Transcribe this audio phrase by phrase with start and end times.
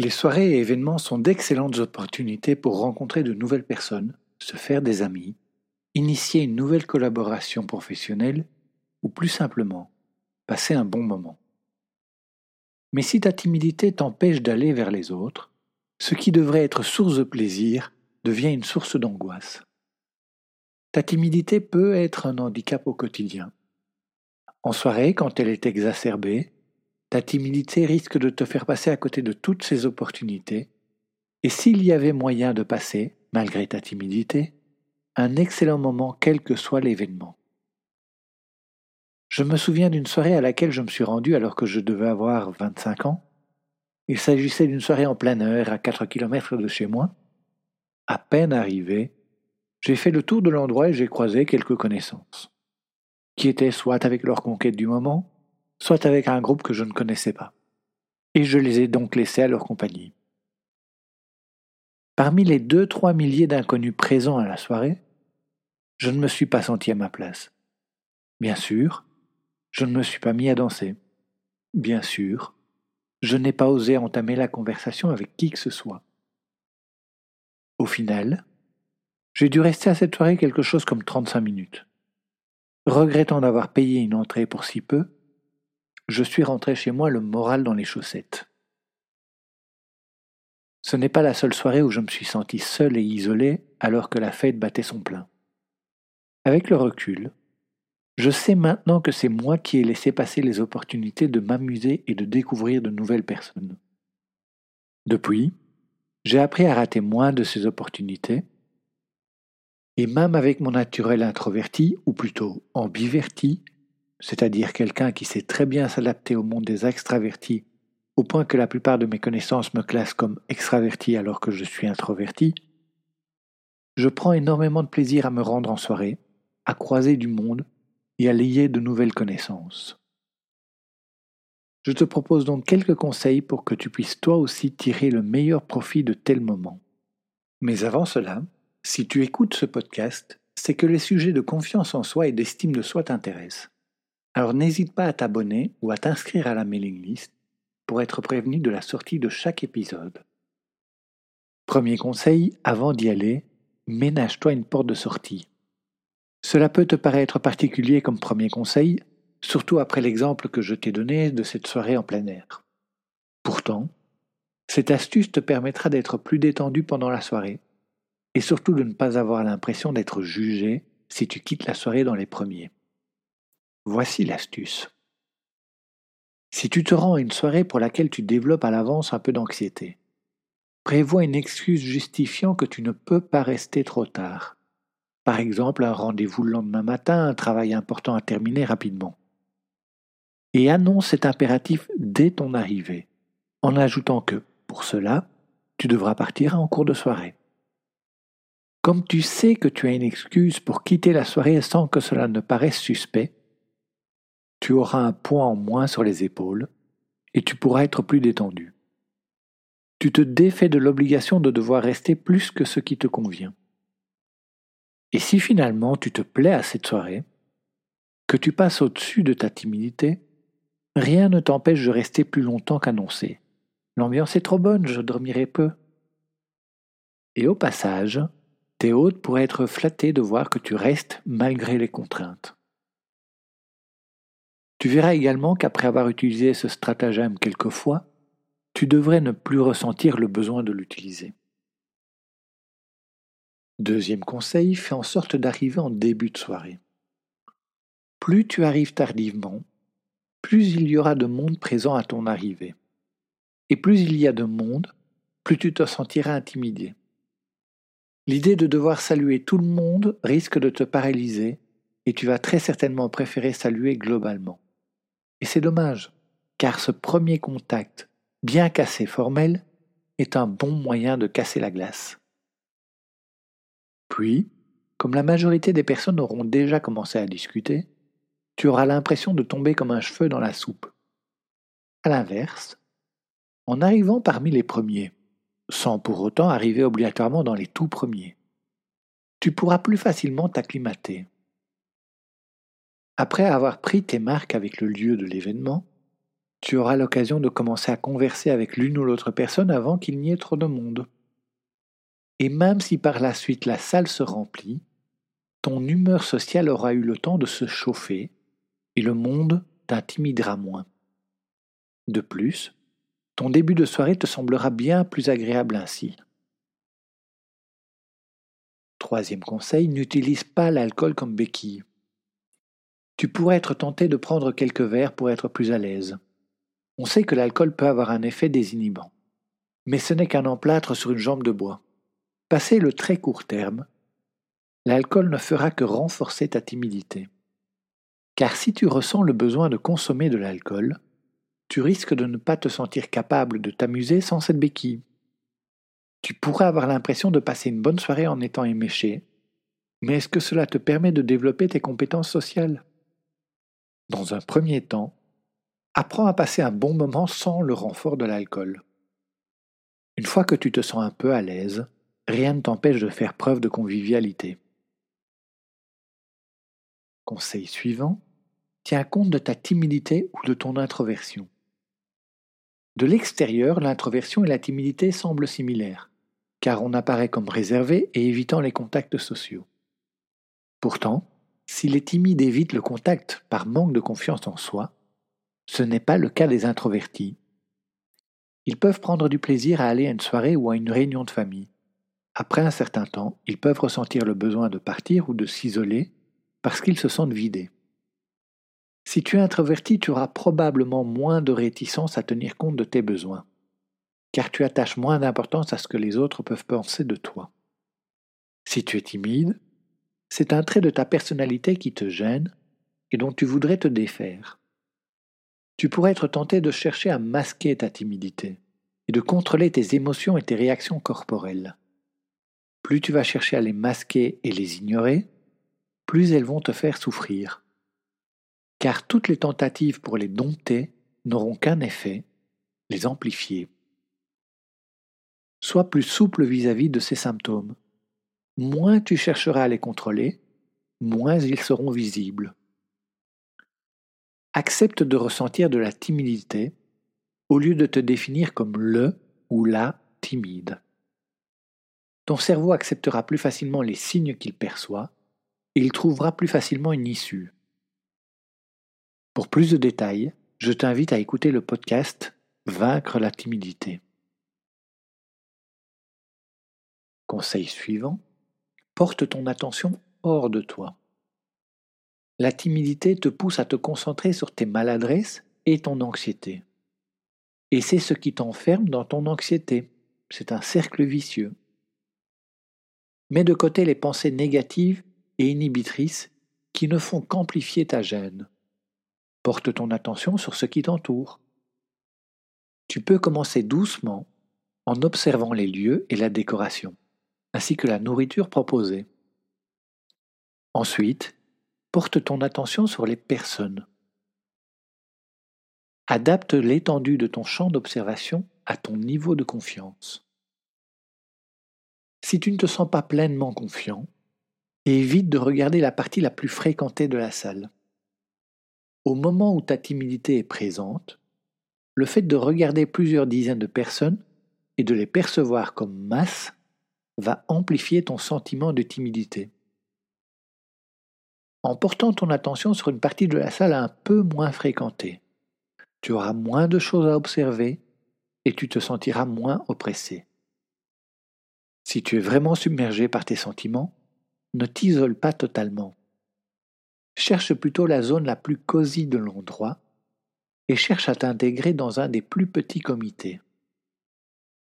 [0.00, 5.02] Les soirées et événements sont d'excellentes opportunités pour rencontrer de nouvelles personnes, se faire des
[5.02, 5.36] amis,
[5.94, 8.46] initier une nouvelle collaboration professionnelle
[9.02, 9.90] ou plus simplement
[10.46, 11.38] passer un bon moment.
[12.94, 15.50] Mais si ta timidité t'empêche d'aller vers les autres,
[15.98, 17.92] ce qui devrait être source de plaisir
[18.24, 19.62] devient une source d'angoisse.
[20.92, 23.52] Ta timidité peut être un handicap au quotidien.
[24.62, 26.54] En soirée, quand elle est exacerbée,
[27.10, 30.70] ta timidité risque de te faire passer à côté de toutes ces opportunités,
[31.42, 34.54] et s'il y avait moyen de passer, malgré ta timidité,
[35.16, 37.36] un excellent moment quel que soit l'événement.
[39.28, 42.08] Je me souviens d'une soirée à laquelle je me suis rendu alors que je devais
[42.08, 43.24] avoir 25 ans.
[44.08, 47.14] Il s'agissait d'une soirée en plein air à 4 km de chez moi.
[48.06, 49.14] À peine arrivé,
[49.80, 52.52] j'ai fait le tour de l'endroit et j'ai croisé quelques connaissances,
[53.36, 55.30] qui étaient soit avec leur conquête du moment,
[55.80, 57.52] soit avec un groupe que je ne connaissais pas.
[58.34, 60.12] Et je les ai donc laissés à leur compagnie.
[62.14, 64.98] Parmi les deux, trois milliers d'inconnus présents à la soirée,
[65.98, 67.52] je ne me suis pas senti à ma place.
[68.40, 69.04] Bien sûr,
[69.70, 70.96] je ne me suis pas mis à danser.
[71.74, 72.54] Bien sûr,
[73.22, 76.02] je n'ai pas osé entamer la conversation avec qui que ce soit.
[77.78, 78.44] Au final,
[79.34, 81.86] j'ai dû rester à cette soirée quelque chose comme 35 minutes.
[82.86, 85.06] Regrettant d'avoir payé une entrée pour si peu,
[86.10, 88.46] je suis rentré chez moi le moral dans les chaussettes.
[90.82, 94.08] Ce n'est pas la seule soirée où je me suis senti seul et isolé alors
[94.08, 95.28] que la fête battait son plein.
[96.44, 97.32] Avec le recul,
[98.16, 102.14] je sais maintenant que c'est moi qui ai laissé passer les opportunités de m'amuser et
[102.14, 103.76] de découvrir de nouvelles personnes.
[105.06, 105.52] Depuis,
[106.24, 108.44] j'ai appris à rater moins de ces opportunités,
[109.96, 113.62] et même avec mon naturel introverti, ou plutôt ambiverti,
[114.20, 117.64] c'est-à-dire quelqu'un qui sait très bien s'adapter au monde des extravertis,
[118.16, 121.64] au point que la plupart de mes connaissances me classent comme extraverti alors que je
[121.64, 122.54] suis introverti,
[123.96, 126.18] je prends énormément de plaisir à me rendre en soirée,
[126.64, 127.64] à croiser du monde
[128.18, 129.98] et à lier de nouvelles connaissances.
[131.82, 135.62] Je te propose donc quelques conseils pour que tu puisses toi aussi tirer le meilleur
[135.62, 136.80] profit de tels moments.
[137.62, 138.42] Mais avant cela,
[138.82, 142.72] si tu écoutes ce podcast, c'est que les sujets de confiance en soi et d'estime
[142.72, 143.70] de soi t'intéressent.
[144.34, 147.32] Alors n'hésite pas à t'abonner ou à t'inscrire à la mailing list
[147.86, 150.22] pour être prévenu de la sortie de chaque épisode.
[151.66, 153.44] Premier conseil, avant d'y aller,
[153.86, 155.48] ménage-toi une porte de sortie.
[156.42, 159.00] Cela peut te paraître particulier comme premier conseil,
[159.42, 162.64] surtout après l'exemple que je t'ai donné de cette soirée en plein air.
[163.42, 163.88] Pourtant,
[164.68, 167.60] cette astuce te permettra d'être plus détendu pendant la soirée,
[168.34, 172.14] et surtout de ne pas avoir l'impression d'être jugé si tu quittes la soirée dans
[172.14, 172.70] les premiers.
[173.84, 174.90] Voici l'astuce.
[176.50, 179.32] Si tu te rends à une soirée pour laquelle tu développes à l'avance un peu
[179.32, 179.98] d'anxiété,
[180.84, 184.56] prévois une excuse justifiant que tu ne peux pas rester trop tard
[185.24, 189.16] par exemple, un rendez-vous le lendemain matin, un travail important à terminer rapidement.
[190.54, 193.06] Et annonce cet impératif dès ton arrivée,
[193.62, 195.28] en ajoutant que, pour cela,
[195.78, 197.34] tu devras partir en cours de soirée.
[198.82, 202.26] Comme tu sais que tu as une excuse pour quitter la soirée sans que cela
[202.26, 203.32] ne paraisse suspect,
[204.60, 206.68] tu auras un poids en moins sur les épaules
[207.34, 208.74] et tu pourras être plus détendu.
[209.98, 213.54] Tu te défais de l'obligation de devoir rester plus que ce qui te convient.
[215.12, 217.24] Et si finalement tu te plais à cette soirée,
[218.26, 220.20] que tu passes au-dessus de ta timidité,
[220.94, 223.40] rien ne t'empêche de rester plus longtemps qu'annoncé.
[223.96, 225.72] L'ambiance est trop bonne, je dormirai peu.
[227.34, 228.20] Et au passage,
[228.78, 232.56] tes hôtes pourraient être flattés de voir que tu restes malgré les contraintes.
[234.80, 238.06] Tu verras également qu'après avoir utilisé ce stratagème quelques fois,
[238.72, 241.34] tu devrais ne plus ressentir le besoin de l'utiliser.
[243.78, 246.78] Deuxième conseil, fais en sorte d'arriver en début de soirée.
[248.20, 249.62] Plus tu arrives tardivement,
[250.40, 252.74] plus il y aura de monde présent à ton arrivée.
[253.68, 254.94] Et plus il y a de monde,
[255.44, 256.94] plus tu te sentiras intimidé.
[258.26, 261.58] L'idée de devoir saluer tout le monde risque de te paralyser
[262.06, 264.59] et tu vas très certainement préférer saluer globalement.
[265.40, 266.12] Et c'est dommage,
[266.58, 268.08] car ce premier contact,
[268.42, 269.64] bien qu'assez formel,
[270.18, 272.18] est un bon moyen de casser la glace.
[274.08, 274.50] Puis,
[274.98, 277.86] comme la majorité des personnes auront déjà commencé à discuter,
[278.56, 280.92] tu auras l'impression de tomber comme un cheveu dans la soupe.
[282.02, 282.78] A l'inverse,
[283.66, 285.12] en arrivant parmi les premiers,
[285.70, 288.36] sans pour autant arriver obligatoirement dans les tout premiers.
[289.40, 291.26] Tu pourras plus facilement t'acclimater.
[293.20, 295.84] Après avoir pris tes marques avec le lieu de l'événement,
[296.62, 300.32] tu auras l'occasion de commencer à converser avec l'une ou l'autre personne avant qu'il n'y
[300.32, 301.06] ait trop de monde.
[302.38, 304.80] Et même si par la suite la salle se remplit,
[305.60, 308.30] ton humeur sociale aura eu le temps de se chauffer
[308.96, 310.86] et le monde t'intimidera moins.
[312.08, 312.72] De plus,
[313.36, 316.16] ton début de soirée te semblera bien plus agréable ainsi.
[318.98, 321.84] Troisième conseil, n'utilise pas l'alcool comme béquille.
[323.20, 326.16] Tu pourrais être tenté de prendre quelques verres pour être plus à l'aise.
[326.96, 329.12] On sait que l'alcool peut avoir un effet désinhibant.
[329.84, 331.82] Mais ce n'est qu'un emplâtre sur une jambe de bois.
[332.48, 333.84] Passé le très court terme,
[334.86, 337.28] l'alcool ne fera que renforcer ta timidité.
[338.36, 340.96] Car si tu ressens le besoin de consommer de l'alcool,
[341.68, 345.02] tu risques de ne pas te sentir capable de t'amuser sans cette béquille.
[346.22, 349.26] Tu pourrais avoir l'impression de passer une bonne soirée en étant éméché,
[350.00, 352.82] mais est-ce que cela te permet de développer tes compétences sociales?
[354.10, 355.14] Dans un premier temps,
[355.94, 358.82] apprends à passer un bon moment sans le renfort de l'alcool.
[360.16, 361.86] Une fois que tu te sens un peu à l'aise,
[362.26, 364.58] rien ne t'empêche de faire preuve de convivialité.
[367.24, 368.20] Conseil suivant,
[368.82, 371.46] tiens compte de ta timidité ou de ton introversion.
[372.96, 376.10] De l'extérieur, l'introversion et la timidité semblent similaires,
[376.58, 379.68] car on apparaît comme réservé et évitant les contacts sociaux.
[380.80, 381.29] Pourtant,
[381.72, 384.92] si les timides évitent le contact par manque de confiance en soi,
[385.66, 387.36] ce n'est pas le cas des introvertis.
[388.66, 391.30] Ils peuvent prendre du plaisir à aller à une soirée ou à une réunion de
[391.30, 391.68] famille.
[392.34, 396.10] Après un certain temps, ils peuvent ressentir le besoin de partir ou de s'isoler
[396.60, 397.70] parce qu'ils se sentent vidés.
[399.04, 403.00] Si tu es introverti, tu auras probablement moins de réticence à tenir compte de tes
[403.00, 403.46] besoins,
[404.32, 407.52] car tu attaches moins d'importance à ce que les autres peuvent penser de toi.
[408.64, 409.56] Si tu es timide,
[410.30, 412.54] c'est un trait de ta personnalité qui te gêne
[413.12, 414.58] et dont tu voudrais te défaire.
[415.76, 418.58] Tu pourrais être tenté de chercher à masquer ta timidité
[419.08, 421.76] et de contrôler tes émotions et tes réactions corporelles.
[422.82, 425.26] Plus tu vas chercher à les masquer et les ignorer,
[426.06, 427.62] plus elles vont te faire souffrir
[428.80, 430.90] car toutes les tentatives pour les dompter
[431.26, 432.24] n'auront qu'un effet,
[432.88, 433.68] les amplifier.
[435.60, 437.76] Sois plus souple vis-à-vis de ces symptômes.
[438.60, 440.38] Moins tu chercheras à les contrôler,
[441.00, 442.54] moins ils seront visibles.
[444.52, 446.74] Accepte de ressentir de la timidité
[447.48, 450.78] au lieu de te définir comme le ou la timide.
[452.26, 455.10] Ton cerveau acceptera plus facilement les signes qu'il perçoit
[455.74, 457.54] et il trouvera plus facilement une issue.
[459.32, 462.34] Pour plus de détails, je t'invite à écouter le podcast
[462.66, 464.02] Vaincre la timidité.
[467.26, 468.18] Conseil suivant,
[469.00, 470.94] porte ton attention hors de toi.
[472.38, 476.64] La timidité te pousse à te concentrer sur tes maladresses et ton anxiété.
[477.70, 479.88] Et c'est ce qui t'enferme dans ton anxiété.
[480.28, 481.54] C'est un cercle vicieux.
[483.30, 485.02] Mets de côté les pensées négatives
[485.38, 486.30] et inhibitrices
[486.74, 488.50] qui ne font qu'amplifier ta gêne.
[489.42, 491.40] Porte ton attention sur ce qui t'entoure.
[492.86, 494.26] Tu peux commencer doucement
[494.84, 496.94] en observant les lieux et la décoration,
[497.52, 499.06] ainsi que la nourriture proposée.
[500.74, 501.34] Ensuite,
[501.92, 503.86] porte ton attention sur les personnes.
[506.06, 510.26] Adapte l'étendue de ton champ d'observation à ton niveau de confiance.
[512.24, 514.06] Si tu ne te sens pas pleinement confiant,
[514.86, 517.70] évite de regarder la partie la plus fréquentée de la salle.
[519.04, 521.18] Au moment où ta timidité est présente,
[521.94, 524.22] le fait de regarder plusieurs dizaines de personnes
[524.78, 526.52] et de les percevoir comme masse
[527.18, 529.50] va amplifier ton sentiment de timidité.
[531.62, 535.20] En portant ton attention sur une partie de la salle un peu moins fréquentée,
[536.00, 537.80] tu auras moins de choses à observer
[538.44, 540.24] et tu te sentiras moins oppressé.
[541.84, 543.92] Si tu es vraiment submergé par tes sentiments,
[544.54, 545.96] ne t'isole pas totalement.
[547.16, 549.78] Cherche plutôt la zone la plus cosy de l'endroit
[550.68, 553.40] et cherche à t'intégrer dans un des plus petits comités.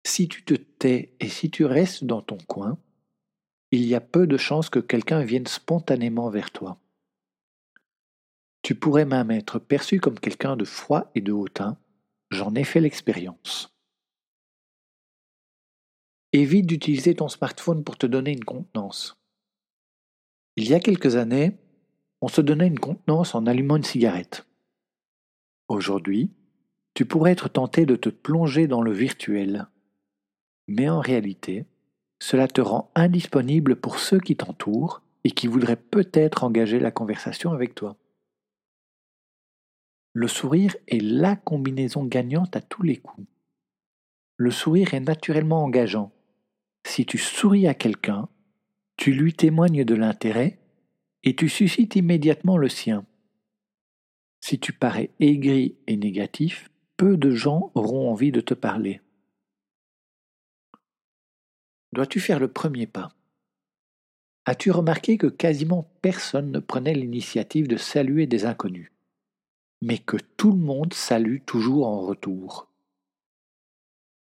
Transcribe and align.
Si 0.07 0.29
tu 0.29 0.45
te 0.45 0.53
tais 0.53 1.13
et 1.19 1.27
si 1.27 1.51
tu 1.51 1.65
restes 1.65 2.05
dans 2.05 2.21
ton 2.21 2.37
coin, 2.37 2.79
il 3.71 3.83
y 3.83 3.93
a 3.93 3.99
peu 3.99 4.25
de 4.25 4.37
chances 4.37 4.69
que 4.69 4.79
quelqu'un 4.79 5.21
vienne 5.21 5.47
spontanément 5.47 6.29
vers 6.29 6.51
toi. 6.51 6.79
Tu 8.61 8.73
pourrais 8.73 9.03
même 9.03 9.31
être 9.31 9.59
perçu 9.59 9.99
comme 9.99 10.17
quelqu'un 10.17 10.55
de 10.55 10.63
froid 10.63 11.11
et 11.13 11.19
de 11.19 11.33
hautain, 11.33 11.77
j'en 12.31 12.55
ai 12.55 12.63
fait 12.63 12.79
l'expérience. 12.79 13.75
Évite 16.31 16.67
d'utiliser 16.67 17.13
ton 17.13 17.27
smartphone 17.27 17.83
pour 17.83 17.97
te 17.97 18.07
donner 18.07 18.31
une 18.31 18.45
contenance. 18.45 19.19
Il 20.55 20.69
y 20.69 20.73
a 20.73 20.79
quelques 20.79 21.17
années, 21.17 21.57
on 22.21 22.29
se 22.29 22.39
donnait 22.39 22.67
une 22.67 22.79
contenance 22.79 23.35
en 23.35 23.45
allumant 23.45 23.75
une 23.75 23.83
cigarette. 23.83 24.47
Aujourd'hui, 25.67 26.31
tu 26.93 27.05
pourrais 27.05 27.33
être 27.33 27.49
tenté 27.49 27.85
de 27.85 27.97
te 27.97 28.07
plonger 28.07 28.67
dans 28.67 28.81
le 28.81 28.93
virtuel. 28.93 29.67
Mais 30.67 30.89
en 30.89 30.99
réalité, 30.99 31.65
cela 32.19 32.47
te 32.47 32.61
rend 32.61 32.91
indisponible 32.95 33.75
pour 33.75 33.99
ceux 33.99 34.19
qui 34.19 34.35
t'entourent 34.35 35.01
et 35.23 35.31
qui 35.31 35.47
voudraient 35.47 35.75
peut-être 35.75 36.43
engager 36.43 36.79
la 36.79 36.91
conversation 36.91 37.51
avec 37.51 37.75
toi. 37.75 37.97
Le 40.13 40.27
sourire 40.27 40.75
est 40.87 41.01
la 41.01 41.35
combinaison 41.35 42.03
gagnante 42.03 42.55
à 42.55 42.61
tous 42.61 42.83
les 42.83 42.97
coups. 42.97 43.27
Le 44.37 44.51
sourire 44.51 44.93
est 44.93 44.99
naturellement 44.99 45.63
engageant. 45.63 46.11
Si 46.85 47.05
tu 47.05 47.17
souris 47.17 47.67
à 47.67 47.73
quelqu'un, 47.73 48.29
tu 48.97 49.13
lui 49.13 49.33
témoignes 49.33 49.83
de 49.83 49.95
l'intérêt 49.95 50.59
et 51.23 51.35
tu 51.35 51.49
suscites 51.49 51.95
immédiatement 51.95 52.57
le 52.57 52.69
sien. 52.69 53.05
Si 54.41 54.59
tu 54.59 54.73
parais 54.73 55.11
aigri 55.19 55.75
et 55.87 55.97
négatif, 55.97 56.69
peu 56.95 57.17
de 57.17 57.31
gens 57.31 57.71
auront 57.75 58.09
envie 58.09 58.31
de 58.31 58.41
te 58.41 58.53
parler. 58.53 59.01
Dois-tu 61.97 62.19
faire 62.19 62.39
le 62.39 62.47
premier 62.47 62.85
pas? 62.85 63.09
As-tu 64.45 64.69
remarqué 64.69 65.17
que 65.17 65.25
quasiment 65.25 65.89
personne 66.03 66.51
ne 66.51 66.59
prenait 66.59 66.93
l'initiative 66.93 67.67
de 67.67 67.75
saluer 67.75 68.27
des 68.27 68.45
inconnus, 68.45 68.91
mais 69.81 69.97
que 69.97 70.17
tout 70.37 70.51
le 70.51 70.59
monde 70.59 70.93
salue 70.93 71.39
toujours 71.43 71.87
en 71.87 72.01
retour? 72.01 72.71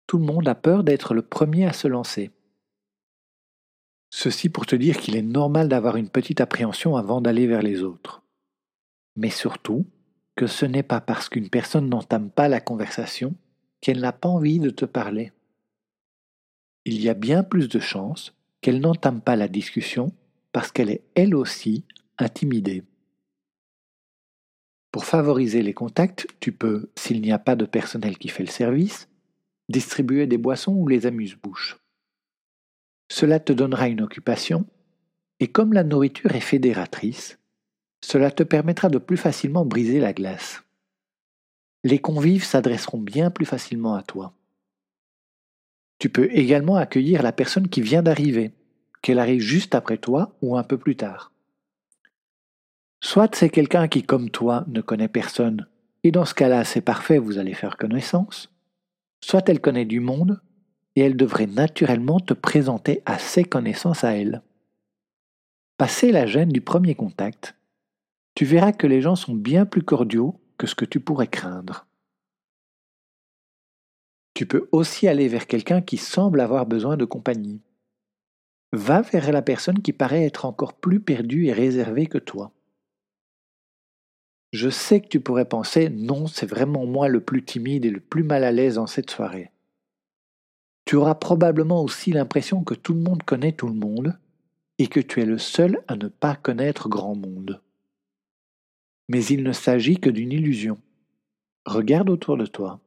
Tout 0.06 0.20
le 0.20 0.26
monde 0.26 0.48
a 0.48 0.54
peur 0.54 0.84
d'être 0.84 1.16
le 1.16 1.24
premier 1.24 1.66
à 1.66 1.74
se 1.74 1.88
lancer. 1.88 2.30
Ceci 4.12 4.50
pour 4.50 4.68
te 4.68 4.76
dire 4.76 4.98
qu'il 4.98 5.16
est 5.16 5.24
normal 5.24 5.68
d'avoir 5.68 5.98
une 5.98 6.10
petite 6.10 6.42
appréhension 6.42 6.96
avant 6.96 7.22
d'aller 7.22 7.48
vers 7.48 7.64
les 7.64 7.82
autres. 7.82 8.22
Mais 9.16 9.32
surtout, 9.32 9.88
que 10.36 10.46
ce 10.46 10.68
n'est 10.68 10.84
pas 10.84 11.02
parce 11.02 11.28
qu'une 11.28 11.50
personne 11.50 11.90
n'entame 11.90 12.30
pas 12.30 12.50
la 12.50 12.62
conversation 12.62 13.34
qu'elle 13.82 14.00
n'a 14.00 14.14
pas 14.14 14.30
envie 14.30 14.60
de 14.60 14.70
te 14.70 14.86
parler. 14.86 15.32
Il 16.88 17.02
y 17.02 17.10
a 17.10 17.14
bien 17.14 17.44
plus 17.44 17.68
de 17.68 17.82
chances 17.82 18.34
qu'elle 18.62 18.80
n'entame 18.80 19.20
pas 19.20 19.36
la 19.36 19.50
discussion 19.50 20.14
parce 20.54 20.72
qu'elle 20.72 20.90
est 20.90 21.04
elle 21.16 21.36
aussi 21.36 21.84
intimidée. 22.18 22.82
Pour 24.94 25.04
favoriser 25.04 25.64
les 25.64 25.74
contacts, 25.74 26.28
tu 26.40 26.54
peux, 26.54 26.90
s'il 26.96 27.22
n'y 27.22 27.34
a 27.34 27.40
pas 27.40 27.58
de 27.58 27.66
personnel 27.66 28.18
qui 28.18 28.30
fait 28.30 28.46
le 28.46 28.50
service, 28.50 29.10
distribuer 29.68 30.28
des 30.28 30.38
boissons 30.38 30.76
ou 30.76 30.88
les 30.88 31.06
amuse-bouches. 31.06 31.78
Cela 33.12 33.42
te 33.42 33.52
donnera 33.52 33.90
une 33.90 34.02
occupation, 34.02 34.66
et 35.42 35.50
comme 35.50 35.74
la 35.74 35.84
nourriture 35.84 36.34
est 36.36 36.40
fédératrice, 36.40 37.38
cela 38.02 38.32
te 38.32 38.44
permettra 38.44 38.88
de 38.88 38.98
plus 38.98 39.18
facilement 39.18 39.66
briser 39.66 40.00
la 40.00 40.14
glace. 40.14 40.64
Les 41.84 42.00
convives 42.00 42.46
s'adresseront 42.46 43.02
bien 43.02 43.30
plus 43.30 43.46
facilement 43.46 43.96
à 43.96 44.04
toi. 44.04 44.37
Tu 46.00 46.10
peux 46.10 46.30
également 46.32 46.76
accueillir 46.76 47.24
la 47.24 47.32
personne 47.32 47.68
qui 47.68 47.82
vient 47.82 48.04
d'arriver, 48.04 48.54
qu'elle 49.02 49.20
arrive 49.20 49.42
juste 49.42 49.76
après 49.76 49.98
toi 49.98 50.36
ou 50.42 50.58
un 50.58 50.64
peu 50.64 50.78
plus 50.78 50.96
tard. 50.96 51.32
Soit 53.02 53.36
c'est 53.36 53.50
quelqu'un 53.50 53.88
qui, 53.88 54.04
comme 54.04 54.30
toi, 54.30 54.66
ne 54.68 54.82
connaît 54.82 55.08
personne, 55.08 55.68
et 56.04 56.12
dans 56.12 56.26
ce 56.26 56.34
cas-là 56.34 56.64
c'est 56.64 56.82
parfait, 56.82 57.18
vous 57.18 57.38
allez 57.38 57.54
faire 57.54 57.78
connaissance, 57.78 58.52
soit 59.24 59.48
elle 59.50 59.62
connaît 59.62 59.86
du 59.86 60.00
monde, 60.00 60.42
et 60.96 61.02
elle 61.02 61.18
devrait 61.18 61.48
naturellement 61.48 62.20
te 62.20 62.34
présenter 62.34 63.04
à 63.06 63.20
ses 63.20 63.44
connaissances 63.44 64.04
à 64.04 64.16
elle. 64.16 64.42
Passer 65.78 66.12
la 66.12 66.26
gêne 66.26 66.50
du 66.50 66.62
premier 66.62 66.96
contact, 66.96 67.56
tu 68.34 68.46
verras 68.46 68.72
que 68.72 68.88
les 68.88 69.02
gens 69.02 69.16
sont 69.16 69.36
bien 69.36 69.66
plus 69.66 69.84
cordiaux 69.84 70.40
que 70.58 70.68
ce 70.68 70.76
que 70.76 70.86
tu 70.86 71.00
pourrais 71.00 71.28
craindre. 71.28 71.87
Tu 74.38 74.46
peux 74.46 74.70
aussi 74.72 75.08
aller 75.08 75.28
vers 75.28 75.48
quelqu'un 75.48 75.82
qui 75.82 75.98
semble 75.98 76.42
avoir 76.42 76.68
besoin 76.68 76.96
de 76.96 77.06
compagnie. 77.06 77.60
Va 78.72 79.02
vers 79.02 79.32
la 79.32 79.42
personne 79.42 79.82
qui 79.82 79.94
paraît 79.94 80.26
être 80.26 80.46
encore 80.46 80.76
plus 80.76 81.00
perdue 81.00 81.48
et 81.48 81.54
réservée 81.54 82.06
que 82.06 82.20
toi. 82.20 82.52
Je 84.52 84.70
sais 84.70 85.02
que 85.02 85.08
tu 85.08 85.22
pourrais 85.22 85.50
penser 85.50 85.90
non, 85.90 86.28
c'est 86.28 86.46
vraiment 86.46 86.86
moi 86.86 87.08
le 87.08 87.22
plus 87.22 87.44
timide 87.44 87.86
et 87.86 87.90
le 87.90 88.00
plus 88.00 88.22
mal 88.22 88.44
à 88.44 88.52
l'aise 88.52 88.78
en 88.78 88.86
cette 88.86 89.10
soirée 89.10 89.52
tu 90.88 90.96
auras 90.96 91.16
probablement 91.16 91.84
aussi 91.84 92.14
l'impression 92.14 92.64
que 92.64 92.74
tout 92.74 92.94
le 92.94 93.02
monde 93.02 93.22
connaît 93.24 93.52
tout 93.52 93.68
le 93.68 93.74
monde 93.74 94.18
et 94.78 94.88
que 94.88 95.02
tu 95.02 95.22
es 95.22 95.26
le 95.26 95.38
seul 95.38 95.84
à 95.90 95.98
ne 95.98 96.08
pas 96.08 96.38
connaître 96.38 96.88
grand 96.88 97.14
monde. 97.14 97.62
Mais 99.10 99.26
il 99.26 99.44
ne 99.44 99.52
s'agit 99.52 99.98
que 99.98 100.10
d'une 100.10 100.32
illusion. 100.32 100.78
Regarde 101.66 102.10
autour 102.10 102.38
de 102.38 102.46
toi. 102.46 102.80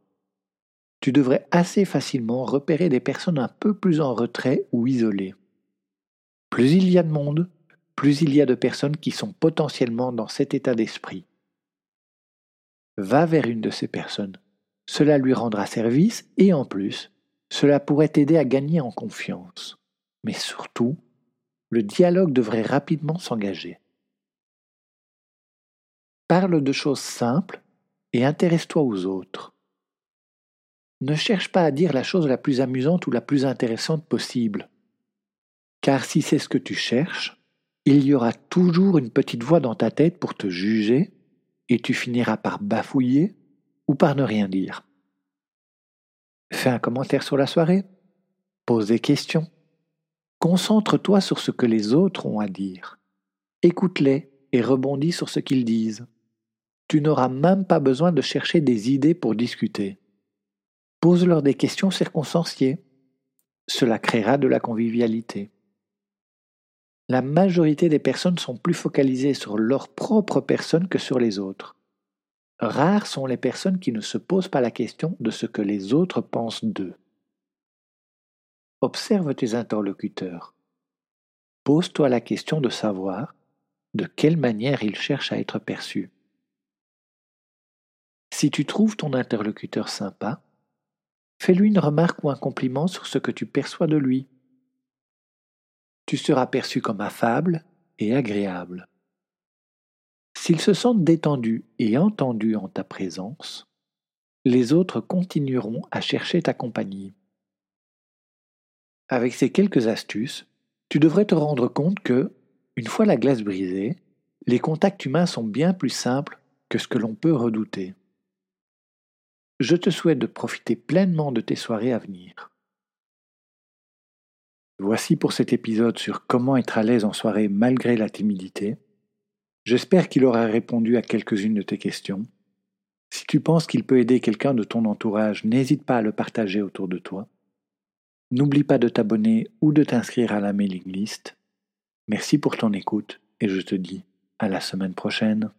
Tu 1.00 1.12
devrais 1.12 1.46
assez 1.50 1.84
facilement 1.84 2.44
repérer 2.44 2.88
des 2.88 3.00
personnes 3.00 3.38
un 3.38 3.48
peu 3.48 3.74
plus 3.74 4.00
en 4.00 4.14
retrait 4.14 4.66
ou 4.72 4.86
isolées. 4.86 5.34
Plus 6.50 6.72
il 6.72 6.90
y 6.90 6.98
a 6.98 7.02
de 7.02 7.10
monde, 7.10 7.48
plus 7.96 8.20
il 8.22 8.34
y 8.34 8.42
a 8.42 8.46
de 8.46 8.54
personnes 8.54 8.96
qui 8.96 9.10
sont 9.10 9.32
potentiellement 9.32 10.12
dans 10.12 10.28
cet 10.28 10.52
état 10.52 10.74
d'esprit. 10.74 11.24
Va 12.96 13.24
vers 13.24 13.46
une 13.46 13.60
de 13.60 13.70
ces 13.70 13.88
personnes. 13.88 14.36
Cela 14.86 15.16
lui 15.16 15.32
rendra 15.32 15.66
service 15.66 16.28
et 16.36 16.52
en 16.52 16.64
plus, 16.64 17.12
cela 17.48 17.80
pourrait 17.80 18.08
t'aider 18.08 18.36
à 18.36 18.44
gagner 18.44 18.80
en 18.80 18.90
confiance. 18.90 19.78
Mais 20.24 20.32
surtout, 20.32 20.98
le 21.70 21.82
dialogue 21.82 22.32
devrait 22.32 22.62
rapidement 22.62 23.18
s'engager. 23.18 23.80
Parle 26.28 26.62
de 26.62 26.72
choses 26.72 27.00
simples 27.00 27.62
et 28.12 28.24
intéresse-toi 28.24 28.82
aux 28.82 29.06
autres. 29.06 29.54
Ne 31.00 31.14
cherche 31.14 31.50
pas 31.50 31.64
à 31.64 31.70
dire 31.70 31.92
la 31.92 32.02
chose 32.02 32.26
la 32.26 32.36
plus 32.36 32.60
amusante 32.60 33.06
ou 33.06 33.10
la 33.10 33.20
plus 33.20 33.46
intéressante 33.46 34.06
possible. 34.06 34.68
Car 35.80 36.04
si 36.04 36.20
c'est 36.20 36.38
ce 36.38 36.48
que 36.48 36.58
tu 36.58 36.74
cherches, 36.74 37.40
il 37.86 38.04
y 38.04 38.12
aura 38.12 38.32
toujours 38.32 38.98
une 38.98 39.10
petite 39.10 39.42
voix 39.42 39.60
dans 39.60 39.74
ta 39.74 39.90
tête 39.90 40.18
pour 40.18 40.34
te 40.34 40.48
juger 40.48 41.12
et 41.70 41.78
tu 41.78 41.94
finiras 41.94 42.36
par 42.36 42.62
bafouiller 42.62 43.34
ou 43.88 43.94
par 43.94 44.14
ne 44.14 44.22
rien 44.22 44.48
dire. 44.48 44.84
Fais 46.52 46.68
un 46.68 46.78
commentaire 46.78 47.22
sur 47.22 47.36
la 47.36 47.46
soirée. 47.46 47.84
Pose 48.66 48.88
des 48.88 48.98
questions. 48.98 49.48
Concentre-toi 50.38 51.20
sur 51.20 51.38
ce 51.38 51.50
que 51.50 51.66
les 51.66 51.94
autres 51.94 52.26
ont 52.26 52.40
à 52.40 52.48
dire. 52.48 52.98
Écoute-les 53.62 54.30
et 54.52 54.60
rebondis 54.60 55.12
sur 55.12 55.28
ce 55.28 55.40
qu'ils 55.40 55.64
disent. 55.64 56.06
Tu 56.88 57.00
n'auras 57.00 57.28
même 57.28 57.64
pas 57.64 57.78
besoin 57.78 58.10
de 58.10 58.20
chercher 58.20 58.60
des 58.60 58.90
idées 58.90 59.14
pour 59.14 59.34
discuter. 59.34 59.99
Pose-leur 61.00 61.42
des 61.42 61.54
questions 61.54 61.90
circonstanciées. 61.90 62.78
Cela 63.66 63.98
créera 63.98 64.36
de 64.36 64.48
la 64.48 64.60
convivialité. 64.60 65.50
La 67.08 67.22
majorité 67.22 67.88
des 67.88 67.98
personnes 67.98 68.38
sont 68.38 68.56
plus 68.56 68.74
focalisées 68.74 69.34
sur 69.34 69.58
leur 69.58 69.88
propre 69.88 70.40
personne 70.40 70.88
que 70.88 70.98
sur 70.98 71.18
les 71.18 71.38
autres. 71.38 71.76
Rares 72.60 73.06
sont 73.06 73.26
les 73.26 73.38
personnes 73.38 73.80
qui 73.80 73.90
ne 73.90 74.00
se 74.00 74.18
posent 74.18 74.48
pas 74.48 74.60
la 74.60 74.70
question 74.70 75.16
de 75.18 75.30
ce 75.30 75.46
que 75.46 75.62
les 75.62 75.94
autres 75.94 76.20
pensent 76.20 76.64
d'eux. 76.64 76.94
Observe 78.82 79.34
tes 79.34 79.54
interlocuteurs. 79.54 80.54
Pose-toi 81.64 82.08
la 82.08 82.20
question 82.20 82.60
de 82.60 82.68
savoir 82.68 83.34
de 83.94 84.04
quelle 84.04 84.36
manière 84.36 84.82
ils 84.82 84.96
cherchent 84.96 85.32
à 85.32 85.38
être 85.38 85.58
perçus. 85.58 86.10
Si 88.32 88.50
tu 88.50 88.64
trouves 88.64 88.96
ton 88.96 89.14
interlocuteur 89.14 89.88
sympa, 89.88 90.42
fais-lui 91.40 91.68
une 91.68 91.78
remarque 91.78 92.22
ou 92.22 92.30
un 92.30 92.36
compliment 92.36 92.86
sur 92.86 93.06
ce 93.06 93.18
que 93.18 93.30
tu 93.30 93.46
perçois 93.46 93.86
de 93.86 93.96
lui. 93.96 94.28
Tu 96.06 96.16
seras 96.16 96.46
perçu 96.46 96.80
comme 96.80 97.00
affable 97.00 97.64
et 97.98 98.14
agréable. 98.14 98.86
S'ils 100.36 100.60
se 100.60 100.74
sentent 100.74 101.04
détendus 101.04 101.64
et 101.78 101.98
entendus 101.98 102.56
en 102.56 102.68
ta 102.68 102.84
présence, 102.84 103.66
les 104.44 104.72
autres 104.72 105.00
continueront 105.00 105.82
à 105.90 106.00
chercher 106.00 106.42
ta 106.42 106.54
compagnie. 106.54 107.14
Avec 109.08 109.34
ces 109.34 109.50
quelques 109.50 109.86
astuces, 109.86 110.46
tu 110.88 110.98
devrais 110.98 111.24
te 111.24 111.34
rendre 111.34 111.68
compte 111.68 112.00
que, 112.00 112.32
une 112.76 112.86
fois 112.86 113.04
la 113.06 113.16
glace 113.16 113.42
brisée, 113.42 113.96
les 114.46 114.58
contacts 114.58 115.04
humains 115.04 115.26
sont 115.26 115.44
bien 115.44 115.74
plus 115.74 115.90
simples 115.90 116.38
que 116.68 116.78
ce 116.78 116.88
que 116.88 116.98
l'on 116.98 117.14
peut 117.14 117.34
redouter. 117.34 117.94
Je 119.60 119.76
te 119.76 119.90
souhaite 119.90 120.18
de 120.18 120.26
profiter 120.26 120.74
pleinement 120.74 121.32
de 121.32 121.42
tes 121.42 121.54
soirées 121.54 121.92
à 121.92 121.98
venir. 121.98 122.50
Voici 124.78 125.16
pour 125.16 125.34
cet 125.34 125.52
épisode 125.52 125.98
sur 125.98 126.26
comment 126.26 126.56
être 126.56 126.78
à 126.78 126.82
l'aise 126.82 127.04
en 127.04 127.12
soirée 127.12 127.48
malgré 127.48 127.98
la 127.98 128.08
timidité. 128.08 128.78
J'espère 129.64 130.08
qu'il 130.08 130.24
aura 130.24 130.46
répondu 130.46 130.96
à 130.96 131.02
quelques-unes 131.02 131.52
de 131.52 131.60
tes 131.60 131.76
questions. 131.76 132.26
Si 133.10 133.26
tu 133.26 133.40
penses 133.40 133.66
qu'il 133.66 133.84
peut 133.84 133.98
aider 133.98 134.20
quelqu'un 134.20 134.54
de 134.54 134.64
ton 134.64 134.86
entourage, 134.86 135.44
n'hésite 135.44 135.84
pas 135.84 135.98
à 135.98 136.02
le 136.02 136.12
partager 136.12 136.62
autour 136.62 136.88
de 136.88 136.96
toi. 136.96 137.28
N'oublie 138.30 138.64
pas 138.64 138.78
de 138.78 138.88
t'abonner 138.88 139.46
ou 139.60 139.74
de 139.74 139.84
t'inscrire 139.84 140.32
à 140.32 140.40
la 140.40 140.54
mailing 140.54 140.90
list. 140.90 141.36
Merci 142.08 142.38
pour 142.38 142.56
ton 142.56 142.72
écoute 142.72 143.20
et 143.40 143.48
je 143.50 143.60
te 143.60 143.74
dis 143.74 144.04
à 144.38 144.48
la 144.48 144.60
semaine 144.60 144.94
prochaine. 144.94 145.50